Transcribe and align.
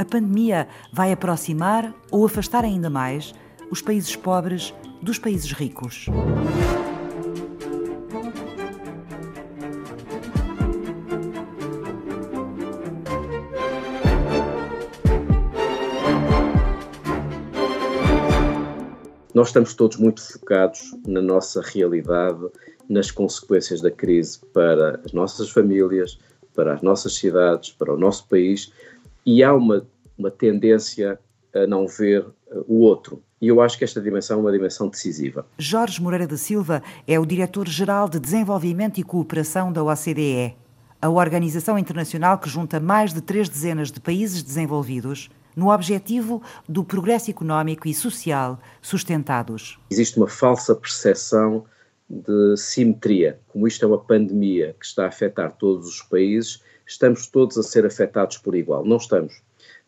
A 0.00 0.04
pandemia 0.06 0.66
vai 0.90 1.12
aproximar 1.12 1.94
ou 2.10 2.24
afastar 2.24 2.64
ainda 2.64 2.88
mais 2.88 3.34
os 3.70 3.82
países 3.82 4.16
pobres 4.16 4.72
dos 5.02 5.18
países 5.18 5.52
ricos. 5.52 6.06
Nós 19.34 19.48
estamos 19.48 19.74
todos 19.74 19.98
muito 19.98 20.22
focados 20.32 20.96
na 21.06 21.20
nossa 21.20 21.60
realidade, 21.60 22.48
nas 22.88 23.10
consequências 23.10 23.82
da 23.82 23.90
crise 23.90 24.40
para 24.54 24.98
as 25.04 25.12
nossas 25.12 25.50
famílias, 25.50 26.18
para 26.54 26.72
as 26.72 26.80
nossas 26.80 27.16
cidades, 27.16 27.72
para 27.72 27.92
o 27.92 27.98
nosso 27.98 28.26
país 28.28 28.72
e 29.24 29.42
há 29.42 29.54
uma, 29.54 29.86
uma 30.20 30.30
tendência 30.30 31.18
a 31.52 31.66
não 31.66 31.86
ver 31.86 32.20
uh, 32.22 32.64
o 32.68 32.80
outro. 32.80 33.22
E 33.40 33.48
eu 33.48 33.60
acho 33.60 33.78
que 33.78 33.84
esta 33.84 34.00
dimensão 34.00 34.38
é 34.38 34.42
uma 34.42 34.52
dimensão 34.52 34.88
decisiva. 34.88 35.46
Jorge 35.58 36.00
Moreira 36.00 36.26
da 36.26 36.36
Silva 36.36 36.82
é 37.08 37.18
o 37.18 37.24
diretor-geral 37.24 38.08
de 38.08 38.20
Desenvolvimento 38.20 39.00
e 39.00 39.02
Cooperação 39.02 39.72
da 39.72 39.82
OCDE, 39.82 40.54
a 41.00 41.08
organização 41.08 41.78
internacional 41.78 42.38
que 42.38 42.50
junta 42.50 42.78
mais 42.78 43.14
de 43.14 43.22
três 43.22 43.48
dezenas 43.48 43.90
de 43.90 43.98
países 43.98 44.42
desenvolvidos 44.42 45.30
no 45.56 45.72
objetivo 45.72 46.42
do 46.68 46.84
progresso 46.84 47.30
económico 47.30 47.88
e 47.88 47.94
social 47.94 48.60
sustentados. 48.80 49.78
Existe 49.90 50.18
uma 50.18 50.28
falsa 50.28 50.74
percepção 50.74 51.64
de 52.08 52.56
simetria. 52.56 53.40
Como 53.48 53.66
isto 53.66 53.84
é 53.84 53.88
uma 53.88 53.98
pandemia 53.98 54.76
que 54.78 54.84
está 54.84 55.04
a 55.04 55.08
afetar 55.08 55.52
todos 55.52 55.88
os 55.88 56.02
países, 56.02 56.62
estamos 56.90 57.28
todos 57.28 57.56
a 57.56 57.62
ser 57.62 57.86
afetados 57.86 58.36
por 58.36 58.54
igual. 58.54 58.84
Não 58.84 58.96
estamos. 58.96 59.40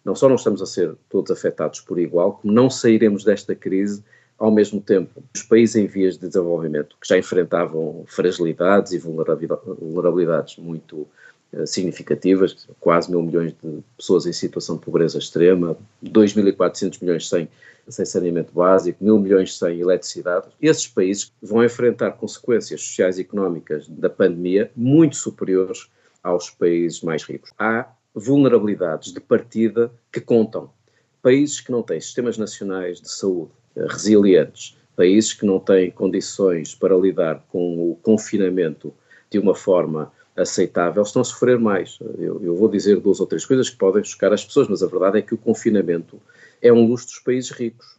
Não 0.04 0.14
só 0.14 0.28
não 0.28 0.36
estamos 0.36 0.62
a 0.62 0.66
ser 0.66 0.94
todos 1.08 1.30
afetados 1.30 1.80
por 1.80 1.98
igual, 1.98 2.38
como 2.40 2.52
não 2.52 2.70
sairemos 2.70 3.24
desta 3.24 3.54
crise 3.54 4.02
ao 4.38 4.50
mesmo 4.50 4.80
tempo. 4.80 5.22
Os 5.34 5.42
países 5.42 5.76
em 5.76 5.86
vias 5.86 6.14
de 6.14 6.26
desenvolvimento, 6.26 6.96
que 7.00 7.08
já 7.08 7.18
enfrentavam 7.18 8.04
fragilidades 8.06 8.92
e 8.92 8.98
vulnerabilidades 8.98 10.56
muito 10.56 11.06
uh, 11.52 11.66
significativas, 11.66 12.66
quase 12.80 13.10
mil 13.10 13.22
milhões 13.22 13.52
de 13.52 13.82
pessoas 13.96 14.26
em 14.26 14.32
situação 14.32 14.76
de 14.76 14.82
pobreza 14.82 15.18
extrema, 15.18 15.76
2.400 16.04 16.98
milhões 17.00 17.28
sem, 17.28 17.48
sem 17.88 18.04
saneamento 18.04 18.52
básico, 18.52 19.04
mil 19.04 19.18
milhões 19.18 19.56
sem 19.56 19.80
eletricidade, 19.80 20.46
esses 20.60 20.88
países 20.88 21.32
vão 21.40 21.64
enfrentar 21.64 22.12
consequências 22.12 22.80
sociais 22.80 23.18
e 23.18 23.22
económicas 23.22 23.88
da 23.88 24.10
pandemia 24.10 24.70
muito 24.74 25.16
superiores 25.16 25.88
aos 26.22 26.50
países 26.50 27.00
mais 27.02 27.22
ricos. 27.22 27.50
Há 27.58 27.86
vulnerabilidades 28.14 29.12
de 29.12 29.20
partida 29.20 29.92
que 30.10 30.20
contam. 30.20 30.70
Países 31.22 31.60
que 31.60 31.72
não 31.72 31.82
têm 31.82 32.00
sistemas 32.00 32.36
nacionais 32.36 33.00
de 33.00 33.10
saúde 33.10 33.52
eh, 33.76 33.86
resilientes, 33.88 34.76
países 34.96 35.32
que 35.32 35.46
não 35.46 35.58
têm 35.58 35.90
condições 35.90 36.74
para 36.74 36.96
lidar 36.96 37.44
com 37.48 37.90
o 37.90 37.96
confinamento 37.96 38.92
de 39.30 39.38
uma 39.38 39.54
forma 39.54 40.12
aceitável, 40.36 41.02
estão 41.02 41.22
a 41.22 41.24
sofrer 41.24 41.58
mais. 41.58 41.98
Eu, 42.18 42.42
eu, 42.42 42.56
vou 42.56 42.68
dizer 42.68 43.00
duas 43.00 43.20
ou 43.20 43.26
três 43.26 43.44
coisas 43.44 43.68
que 43.68 43.76
podem 43.76 44.02
chocar 44.02 44.32
as 44.32 44.44
pessoas, 44.44 44.68
mas 44.68 44.82
a 44.82 44.86
verdade 44.86 45.18
é 45.18 45.22
que 45.22 45.34
o 45.34 45.38
confinamento 45.38 46.20
é 46.60 46.72
um 46.72 46.86
luxo 46.86 47.06
dos 47.06 47.18
países 47.18 47.50
ricos. 47.50 47.98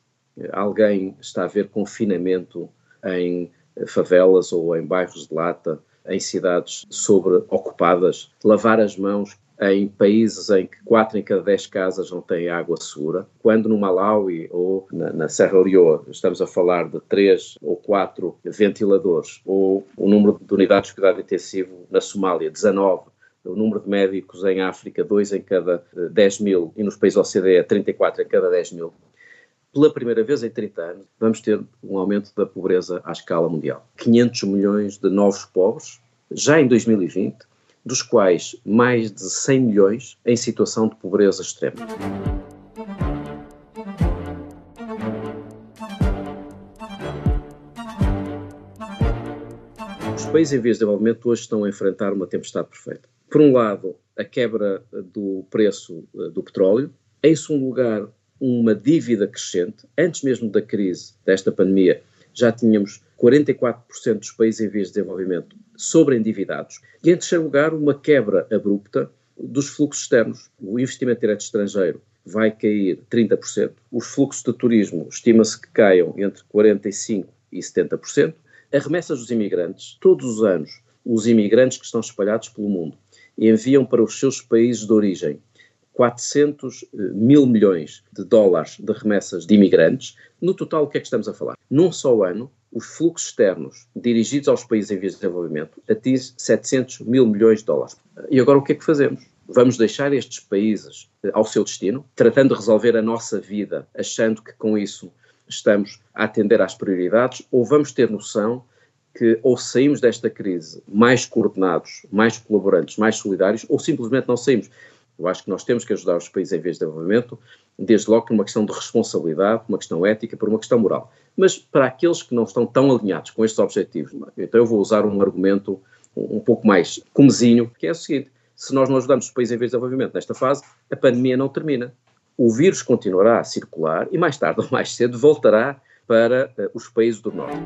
Alguém 0.52 1.16
está 1.22 1.44
a 1.44 1.48
ver 1.48 1.70
confinamento 1.70 2.70
em 3.06 3.52
favelas 3.88 4.52
ou 4.52 4.76
em 4.76 4.86
bairros 4.86 5.28
de 5.28 5.34
lata 5.34 5.80
em 6.08 6.20
cidades 6.20 6.86
sobre-ocupadas, 6.90 8.32
lavar 8.44 8.80
as 8.80 8.98
mãos 8.98 9.38
em 9.62 9.88
países 9.88 10.50
em 10.50 10.66
que 10.66 10.84
4 10.84 11.18
em 11.18 11.24
cada 11.24 11.42
10 11.42 11.68
casas 11.68 12.12
não 12.12 12.22
têm 12.22 12.50
água 12.50 12.76
segura, 12.78 13.28
quando 13.40 13.70
no 13.70 13.78
Malawi 13.78 14.50
ou 14.52 14.88
na, 14.92 15.14
na 15.14 15.30
Serra 15.30 15.62
Leoa 15.62 16.04
estamos 16.10 16.42
a 16.42 16.48
falar 16.48 16.90
de 16.90 17.00
3 17.02 17.58
ou 17.62 17.78
4 17.78 18.36
ventiladores, 18.44 19.42
ou 19.46 19.86
o 19.96 20.10
número 20.10 20.40
de 20.42 20.54
unidades 20.54 20.90
de 20.90 20.96
cuidado 20.96 21.22
intensivo 21.22 21.88
na 21.90 22.02
Somália, 22.02 22.50
19, 22.50 23.04
o 23.46 23.56
número 23.56 23.82
de 23.82 23.90
médicos 23.90 24.44
em 24.46 24.62
África, 24.62 25.04
2 25.04 25.34
em 25.34 25.42
cada 25.42 25.84
10 25.94 26.40
mil, 26.40 26.74
e 26.76 26.84
nos 26.84 26.96
países 26.96 27.18
OCDE, 27.18 27.64
34 27.64 28.24
em 28.24 28.28
cada 28.28 28.50
10 28.50 28.72
mil. 28.74 28.94
Pela 29.74 29.92
primeira 29.92 30.24
vez 30.24 30.44
em 30.44 30.52
30 30.52 30.82
anos, 30.84 31.08
vamos 31.20 31.42
ter 31.42 31.60
um 31.84 31.98
aumento 31.98 32.32
da 32.36 32.46
pobreza 32.46 33.02
à 33.04 33.12
escala 33.12 33.50
mundial. 33.50 33.90
500 33.98 34.44
milhões 34.44 34.98
de 35.00 35.10
novos 35.10 35.46
pobres, 35.46 36.00
já 36.30 36.62
em 36.62 36.68
2020, 36.68 37.38
dos 37.84 38.04
quais 38.04 38.56
mais 38.64 39.12
de 39.12 39.24
100 39.24 39.60
milhões 39.60 40.20
em 40.24 40.38
situação 40.38 40.88
de 40.88 40.96
pobreza 40.98 41.42
extrema. 41.42 41.76
Os 50.16 50.26
países 50.28 50.54
em 50.54 50.62
vias 50.62 50.78
de 50.78 50.82
desenvolvimento 50.82 51.28
hoje 51.28 51.42
estão 51.42 51.64
a 51.64 51.70
enfrentar 51.70 52.14
uma 52.14 52.28
tempestade 52.28 52.68
perfeita. 52.68 53.10
Por 53.28 53.42
um 53.42 53.54
lado, 53.54 53.96
a 54.16 54.24
quebra 54.24 54.84
do 54.92 55.44
preço 55.50 56.04
eh, 56.16 56.30
do 56.30 56.44
petróleo, 56.44 56.94
em 57.24 57.36
segundo 57.36 57.66
lugar, 57.66 58.08
uma 58.46 58.76
dívida 58.76 59.26
crescente. 59.26 59.88
Antes 59.98 60.22
mesmo 60.22 60.50
da 60.50 60.62
crise 60.62 61.14
desta 61.26 61.50
pandemia, 61.50 62.04
já 62.34 62.52
tínhamos 62.52 63.02
44% 63.18 64.20
dos 64.20 64.32
países 64.32 64.60
em 64.60 64.68
vias 64.68 64.90
de 64.90 64.96
desenvolvimento 64.96 65.56
sobreendividados. 65.78 66.82
E, 67.02 67.10
em 67.10 67.16
terceiro 67.16 67.46
lugar, 67.46 67.74
uma 67.74 67.98
quebra 67.98 68.46
abrupta 68.52 69.10
dos 69.40 69.70
fluxos 69.70 70.04
externos. 70.04 70.52
O 70.62 70.78
investimento 70.78 71.22
direto 71.22 71.40
estrangeiro 71.40 72.02
vai 72.26 72.52
cair 72.52 73.00
30%. 73.10 73.72
Os 73.90 74.08
fluxos 74.08 74.44
de 74.44 74.52
turismo 74.52 75.08
estima-se 75.10 75.62
que 75.62 75.70
caiam 75.70 76.14
entre 76.18 76.44
45% 76.54 77.26
e 77.50 77.60
70%. 77.60 78.34
As 78.74 78.84
remessas 78.84 79.20
dos 79.20 79.32
imigrantes, 79.32 79.98
todos 80.02 80.26
os 80.26 80.44
anos, 80.44 80.82
os 81.06 81.28
imigrantes 81.28 81.78
que 81.78 81.86
estão 81.86 82.02
espalhados 82.02 82.50
pelo 82.50 82.68
mundo 82.68 82.98
enviam 83.38 83.86
para 83.86 84.04
os 84.04 84.20
seus 84.20 84.42
países 84.42 84.86
de 84.86 84.92
origem 84.92 85.40
400 85.94 86.84
eh, 86.84 86.98
mil 87.14 87.46
milhões 87.46 88.04
de 88.12 88.24
dólares 88.24 88.78
de 88.80 88.92
remessas 88.94 89.46
de 89.46 89.56
imigrantes. 89.56 90.16
No 90.42 90.54
total, 90.54 90.84
o 90.84 90.88
que 90.88 90.98
é 90.98 91.02
que 91.02 91.08
estamos 91.08 91.28
a 91.28 91.34
falar? 91.34 91.58
Num 91.70 91.92
só 91.92 92.24
ano, 92.24 92.52
os 92.72 92.86
fluxos 92.98 93.30
externos 93.30 93.88
dirigidos 93.96 94.48
aos 94.48 94.64
países 94.64 94.92
em 94.92 94.98
vias 94.98 95.14
de 95.14 95.22
desenvolvimento 95.22 95.82
atingem 95.90 96.34
700 96.38 97.02
mil 97.02 97.26
milhões 97.28 97.60
de 97.60 97.66
dólares. 97.66 97.96
E 98.30 98.40
agora 98.40 98.58
o 98.58 98.64
que 98.64 98.74
é 98.74 98.76
que 98.76 98.84
fazemos? 98.84 99.24
Vamos 99.48 99.78
deixar 99.78 100.14
estes 100.14 100.40
países 100.40 101.10
eh, 101.24 101.32
ao 101.34 101.46
seu 101.46 101.64
destino, 101.64 102.06
tratando 102.16 102.50
de 102.50 102.56
resolver 102.56 102.98
a 102.98 103.02
nossa 103.02 103.40
vida, 103.40 103.88
achando 103.96 104.42
que 104.42 104.54
com 104.54 104.78
isso 104.78 105.12
estamos 105.48 106.00
a 106.14 106.24
atender 106.24 106.62
às 106.62 106.74
prioridades, 106.74 107.46
ou 107.52 107.66
vamos 107.66 107.92
ter 107.92 108.10
noção 108.10 108.64
que 109.16 109.40
ou 109.44 109.56
saímos 109.58 110.02
desta 110.02 110.30
crise 110.30 110.82
mais 110.88 111.26
coordenados, 111.26 112.06
mais 112.12 112.38
colaborantes, 112.38 112.98
mais 112.98 113.18
solidários, 113.18 113.66
ou 113.70 113.78
simplesmente 113.78 114.28
não 114.28 114.36
saímos. 114.36 114.70
Eu 115.18 115.28
acho 115.28 115.44
que 115.44 115.50
nós 115.50 115.64
temos 115.64 115.86
que 115.86 115.94
ajudar 115.94 116.18
os 116.18 116.28
países 116.28 116.54
em 116.54 116.60
vias 116.60 116.78
de 116.78 116.86
desenvolvimento, 116.86 117.38
desde 117.78 118.10
logo 118.10 118.26
por 118.26 118.34
uma 118.34 118.44
questão 118.44 118.66
de 118.66 118.74
responsabilidade, 118.74 119.64
uma 119.70 119.78
questão 119.78 120.06
ética, 120.06 120.36
por 120.36 120.50
uma 120.50 120.60
questão 120.60 120.80
moral. 120.80 121.12
Mas 121.38 121.58
para 121.58 121.86
aqueles 121.86 122.24
que 122.24 122.34
não 122.34 122.44
estão 122.44 122.66
tão 122.66 122.92
alinhados 122.92 123.32
com 123.32 123.46
estes 123.46 123.60
objetivos, 123.60 124.14
então 124.38 124.60
eu 124.60 124.66
vou 124.66 124.80
usar 124.80 125.06
um 125.06 125.22
argumento 125.22 125.80
um 126.16 126.40
pouco 126.40 126.66
mais 126.66 127.02
comezinho, 127.14 127.72
que 127.78 127.88
é 127.88 127.92
o 127.92 127.96
seguinte: 127.96 128.32
se 128.56 128.74
nós 128.74 128.90
não 128.90 128.98
ajudarmos 128.98 129.26
os 129.26 129.32
países 129.32 129.54
em 129.54 129.58
vias 129.58 129.72
de 129.72 129.78
desenvolvimento 129.78 130.14
nesta 130.14 130.34
fase, 130.34 130.64
a 130.92 130.96
pandemia 130.96 131.38
não 131.38 131.50
termina. 131.50 131.94
O 132.38 132.52
vírus 132.52 132.82
continuará 132.82 133.40
a 133.40 133.44
circular 133.44 134.08
e 134.12 134.18
mais 134.18 134.38
tarde 134.38 134.62
ou 134.62 134.68
mais 134.72 134.96
cedo 134.96 135.18
voltará 135.18 135.80
para 136.08 136.52
uh, 136.58 136.70
os 136.74 136.88
países 136.88 137.22
do 137.22 137.32
Norte. 137.32 137.58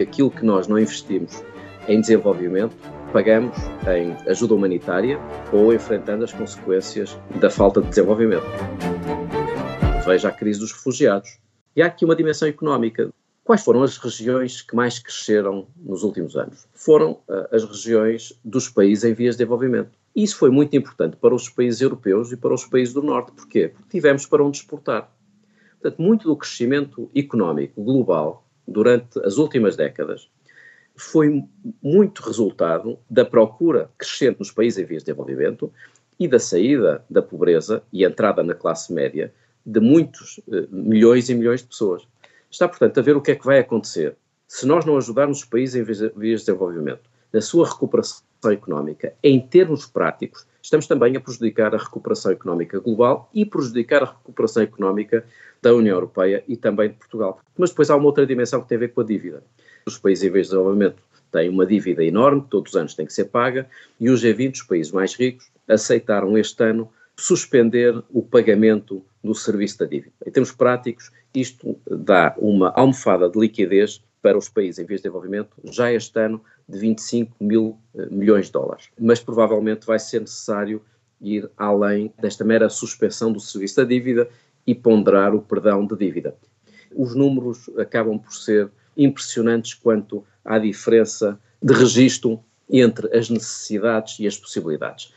Aquilo 0.00 0.30
que 0.30 0.44
nós 0.44 0.66
não 0.66 0.78
investimos 0.78 1.42
em 1.86 2.00
desenvolvimento 2.00 2.76
pagamos 3.12 3.56
em 3.86 4.12
ajuda 4.30 4.54
humanitária 4.54 5.18
ou 5.52 5.72
enfrentando 5.72 6.24
as 6.24 6.32
consequências 6.32 7.18
da 7.40 7.50
falta 7.50 7.80
de 7.80 7.88
desenvolvimento. 7.88 8.46
Veja 10.04 10.28
a 10.28 10.32
crise 10.32 10.60
dos 10.60 10.72
refugiados. 10.72 11.38
E 11.74 11.82
há 11.82 11.86
aqui 11.86 12.04
uma 12.04 12.16
dimensão 12.16 12.48
económica. 12.48 13.10
Quais 13.44 13.62
foram 13.62 13.82
as 13.82 13.96
regiões 13.96 14.60
que 14.60 14.76
mais 14.76 14.98
cresceram 14.98 15.68
nos 15.76 16.02
últimos 16.02 16.36
anos? 16.36 16.66
Foram 16.74 17.12
uh, 17.28 17.48
as 17.54 17.64
regiões 17.64 18.38
dos 18.44 18.68
países 18.68 19.04
em 19.04 19.14
vias 19.14 19.36
de 19.36 19.38
desenvolvimento. 19.38 19.90
E 20.14 20.22
isso 20.22 20.36
foi 20.36 20.50
muito 20.50 20.76
importante 20.76 21.16
para 21.16 21.34
os 21.34 21.48
países 21.48 21.80
europeus 21.80 22.30
e 22.32 22.36
para 22.36 22.52
os 22.52 22.64
países 22.64 22.92
do 22.92 23.02
Norte. 23.02 23.32
Porquê? 23.32 23.68
Porque 23.68 23.88
tivemos 23.90 24.26
para 24.26 24.44
onde 24.44 24.58
exportar. 24.58 25.10
Portanto, 25.80 26.02
muito 26.02 26.28
do 26.28 26.36
crescimento 26.36 27.10
económico 27.14 27.82
global 27.82 28.44
durante 28.66 29.18
as 29.24 29.38
últimas 29.38 29.76
décadas 29.76 30.28
foi 30.98 31.44
muito 31.82 32.22
resultado 32.22 32.98
da 33.08 33.24
procura 33.24 33.90
crescente 33.96 34.40
nos 34.40 34.50
países 34.50 34.78
em 34.78 34.84
vias 34.84 35.02
de 35.02 35.06
desenvolvimento 35.06 35.72
e 36.18 36.26
da 36.26 36.38
saída 36.38 37.04
da 37.08 37.22
pobreza 37.22 37.82
e 37.92 38.04
entrada 38.04 38.42
na 38.42 38.54
classe 38.54 38.92
média 38.92 39.32
de 39.64 39.80
muitos 39.80 40.40
eh, 40.52 40.66
milhões 40.70 41.28
e 41.28 41.34
milhões 41.34 41.60
de 41.60 41.68
pessoas. 41.68 42.02
Está, 42.50 42.66
portanto, 42.66 42.98
a 42.98 43.02
ver 43.02 43.16
o 43.16 43.20
que 43.20 43.30
é 43.30 43.36
que 43.36 43.46
vai 43.46 43.60
acontecer 43.60 44.16
se 44.48 44.66
nós 44.66 44.84
não 44.84 44.96
ajudarmos 44.96 45.38
os 45.40 45.44
países 45.44 45.76
em 45.76 45.84
vias 45.84 46.40
de 46.40 46.46
desenvolvimento 46.46 47.08
na 47.32 47.40
sua 47.40 47.68
recuperação 47.68 48.22
económica. 48.50 49.12
Em 49.22 49.38
termos 49.38 49.86
práticos, 49.86 50.46
estamos 50.62 50.86
também 50.86 51.16
a 51.16 51.20
prejudicar 51.20 51.74
a 51.74 51.78
recuperação 51.78 52.32
económica 52.32 52.80
global 52.80 53.30
e 53.34 53.44
prejudicar 53.44 54.02
a 54.02 54.06
recuperação 54.06 54.62
económica 54.62 55.24
da 55.60 55.74
União 55.74 55.94
Europeia 55.94 56.42
e 56.48 56.56
também 56.56 56.88
de 56.88 56.96
Portugal. 56.96 57.40
Mas 57.56 57.70
depois 57.70 57.90
há 57.90 57.96
uma 57.96 58.06
outra 58.06 58.26
dimensão 58.26 58.62
que 58.62 58.68
tem 58.68 58.76
a 58.76 58.80
ver 58.80 58.88
com 58.88 59.02
a 59.02 59.04
dívida. 59.04 59.42
Os 59.88 59.98
países 59.98 60.24
em 60.24 60.30
vez 60.30 60.46
de 60.46 60.52
desenvolvimento 60.52 61.02
têm 61.30 61.48
uma 61.48 61.66
dívida 61.66 62.04
enorme, 62.04 62.44
todos 62.48 62.72
os 62.72 62.76
anos 62.76 62.94
tem 62.94 63.06
que 63.06 63.12
ser 63.12 63.26
paga, 63.26 63.68
e 64.00 64.08
os 64.10 64.22
G20, 64.22 64.54
os 64.54 64.62
países 64.62 64.92
mais 64.92 65.14
ricos, 65.14 65.50
aceitaram 65.66 66.36
este 66.38 66.62
ano 66.62 66.90
suspender 67.16 68.02
o 68.10 68.22
pagamento 68.22 69.04
do 69.22 69.34
serviço 69.34 69.78
da 69.78 69.86
dívida. 69.86 70.12
Em 70.24 70.30
termos 70.30 70.52
práticos, 70.52 71.10
isto 71.34 71.78
dá 71.90 72.34
uma 72.38 72.70
almofada 72.70 73.28
de 73.28 73.38
liquidez 73.38 74.02
para 74.22 74.38
os 74.38 74.48
países 74.48 74.78
em 74.78 74.84
vias 74.84 75.00
de 75.00 75.04
desenvolvimento 75.04 75.56
já 75.64 75.92
este 75.92 76.18
ano 76.18 76.40
de 76.68 76.78
25 76.78 77.34
mil 77.40 77.78
eh, 77.96 78.06
milhões 78.10 78.46
de 78.46 78.52
dólares. 78.52 78.88
Mas 78.98 79.20
provavelmente 79.20 79.86
vai 79.86 79.98
ser 79.98 80.20
necessário 80.20 80.82
ir 81.20 81.50
além 81.56 82.12
desta 82.20 82.44
mera 82.44 82.68
suspensão 82.68 83.32
do 83.32 83.40
serviço 83.40 83.76
da 83.76 83.84
dívida 83.84 84.28
e 84.66 84.74
ponderar 84.74 85.34
o 85.34 85.42
perdão 85.42 85.86
de 85.86 85.96
dívida. 85.96 86.36
Os 86.94 87.14
números 87.14 87.68
acabam 87.78 88.18
por 88.18 88.32
ser 88.32 88.70
impressionantes 88.98 89.72
quanto 89.72 90.24
à 90.44 90.58
diferença 90.58 91.38
de 91.62 91.72
registro 91.72 92.42
entre 92.68 93.16
as 93.16 93.30
necessidades 93.30 94.18
e 94.18 94.26
as 94.26 94.36
possibilidades. 94.36 95.12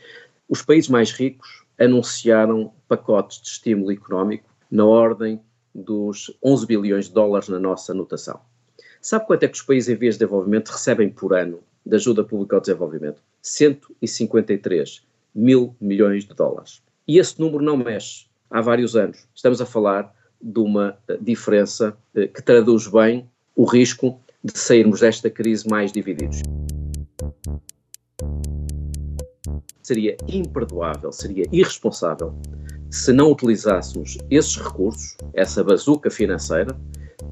Os 0.48 0.62
países 0.62 0.88
mais 0.88 1.10
ricos 1.10 1.64
anunciaram 1.78 2.72
pacotes 2.88 3.40
de 3.42 3.48
estímulo 3.48 3.92
económico 3.92 4.48
na 4.70 4.84
ordem 4.84 5.40
dos 5.74 6.34
11 6.42 6.66
bilhões 6.66 7.06
de 7.06 7.12
dólares 7.12 7.48
na 7.48 7.58
nossa 7.58 7.92
anotação. 7.92 8.40
Sabe 9.00 9.26
quanto 9.26 9.42
é 9.42 9.48
que 9.48 9.56
os 9.56 9.62
países 9.62 9.88
em 9.88 9.96
vias 9.96 10.14
de 10.14 10.20
desenvolvimento 10.20 10.70
recebem 10.70 11.10
por 11.10 11.34
ano 11.34 11.60
de 11.84 11.96
ajuda 11.96 12.22
pública 12.22 12.56
ao 12.56 12.60
desenvolvimento? 12.60 13.20
153 13.40 15.04
mil 15.34 15.74
milhões 15.80 16.24
de 16.24 16.34
dólares. 16.34 16.82
E 17.08 17.18
esse 17.18 17.40
número 17.40 17.64
não 17.64 17.76
mexe 17.76 18.26
há 18.50 18.60
vários 18.60 18.94
anos. 18.94 19.26
Estamos 19.34 19.60
a 19.60 19.66
falar 19.66 20.14
de 20.40 20.60
uma 20.60 20.98
eh, 21.08 21.18
diferença 21.20 21.96
eh, 22.14 22.26
que 22.26 22.42
traduz 22.42 22.86
bem 22.86 23.28
o 23.54 23.64
risco 23.64 24.20
de 24.42 24.58
sairmos 24.58 25.00
desta 25.00 25.30
crise 25.30 25.68
mais 25.68 25.92
divididos. 25.92 26.42
Seria 29.82 30.16
imperdoável, 30.28 31.12
seria 31.12 31.44
irresponsável 31.52 32.34
se 32.90 33.12
não 33.12 33.32
utilizássemos 33.32 34.18
esses 34.30 34.56
recursos, 34.56 35.16
essa 35.32 35.64
bazuca 35.64 36.10
financeira, 36.10 36.78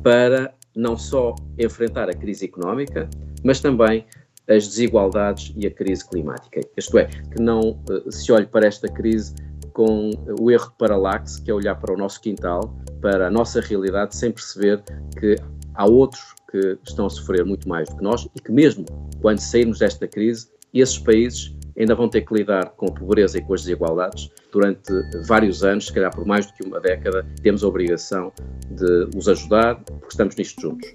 para 0.03 0.55
não 0.75 0.97
só 0.97 1.35
enfrentar 1.59 2.09
a 2.09 2.15
crise 2.15 2.47
económica, 2.47 3.09
mas 3.45 3.61
também 3.61 4.07
as 4.49 4.67
desigualdades 4.67 5.53
e 5.57 5.67
a 5.67 5.71
crise 5.71 6.09
climática. 6.09 6.61
Isto 6.77 6.99
é, 6.99 7.07
que 7.07 7.41
não 7.41 7.83
uh, 7.91 8.11
se 8.11 8.33
olhe 8.33 8.47
para 8.47 8.67
esta 8.67 8.89
crise 8.89 9.35
com 9.73 10.11
o 10.41 10.51
erro 10.51 10.71
de 10.71 10.77
paralaxe, 10.79 11.41
que 11.43 11.51
é 11.51 11.55
olhar 11.55 11.77
para 11.77 11.95
o 11.95 11.97
nosso 11.97 12.21
quintal, 12.21 12.75
para 13.01 13.29
a 13.29 13.31
nossa 13.31 13.61
realidade, 13.61 14.17
sem 14.17 14.33
perceber 14.33 14.83
que 15.19 15.37
há 15.75 15.87
outros 15.87 16.35
que 16.51 16.79
estão 16.85 17.07
a 17.07 17.11
sofrer 17.11 17.45
muito 17.45 17.69
mais 17.69 17.89
do 17.89 17.97
que 17.97 18.03
nós 18.03 18.29
e 18.35 18.41
que, 18.41 18.53
mesmo 18.53 18.85
quando 19.21 19.39
sairmos 19.39 19.79
desta 19.79 20.07
crise, 20.07 20.49
esses 20.73 20.99
países 20.99 21.55
ainda 21.79 21.95
vão 21.95 22.09
ter 22.09 22.23
que 22.23 22.35
lidar 22.35 22.71
com 22.71 22.87
a 22.87 22.93
pobreza 22.93 23.39
e 23.39 23.43
com 23.43 23.55
as 23.55 23.63
desigualdades 23.63 24.31
durante 24.53 24.93
vários 25.27 25.65
anos, 25.65 25.87
se 25.87 25.93
calhar 25.93 26.15
por 26.15 26.27
mais 26.27 26.47
do 26.47 26.53
que 26.53 26.65
uma 26.65 26.81
década, 26.81 27.27
temos 27.43 27.65
a 27.65 27.69
obrigação 27.69 28.33
de 28.71 29.09
os 29.17 29.29
ajudar, 29.29 29.77
porque 29.85 30.09
estamos 30.11 30.37
nisto 30.37 30.61
juntos. 30.61 30.93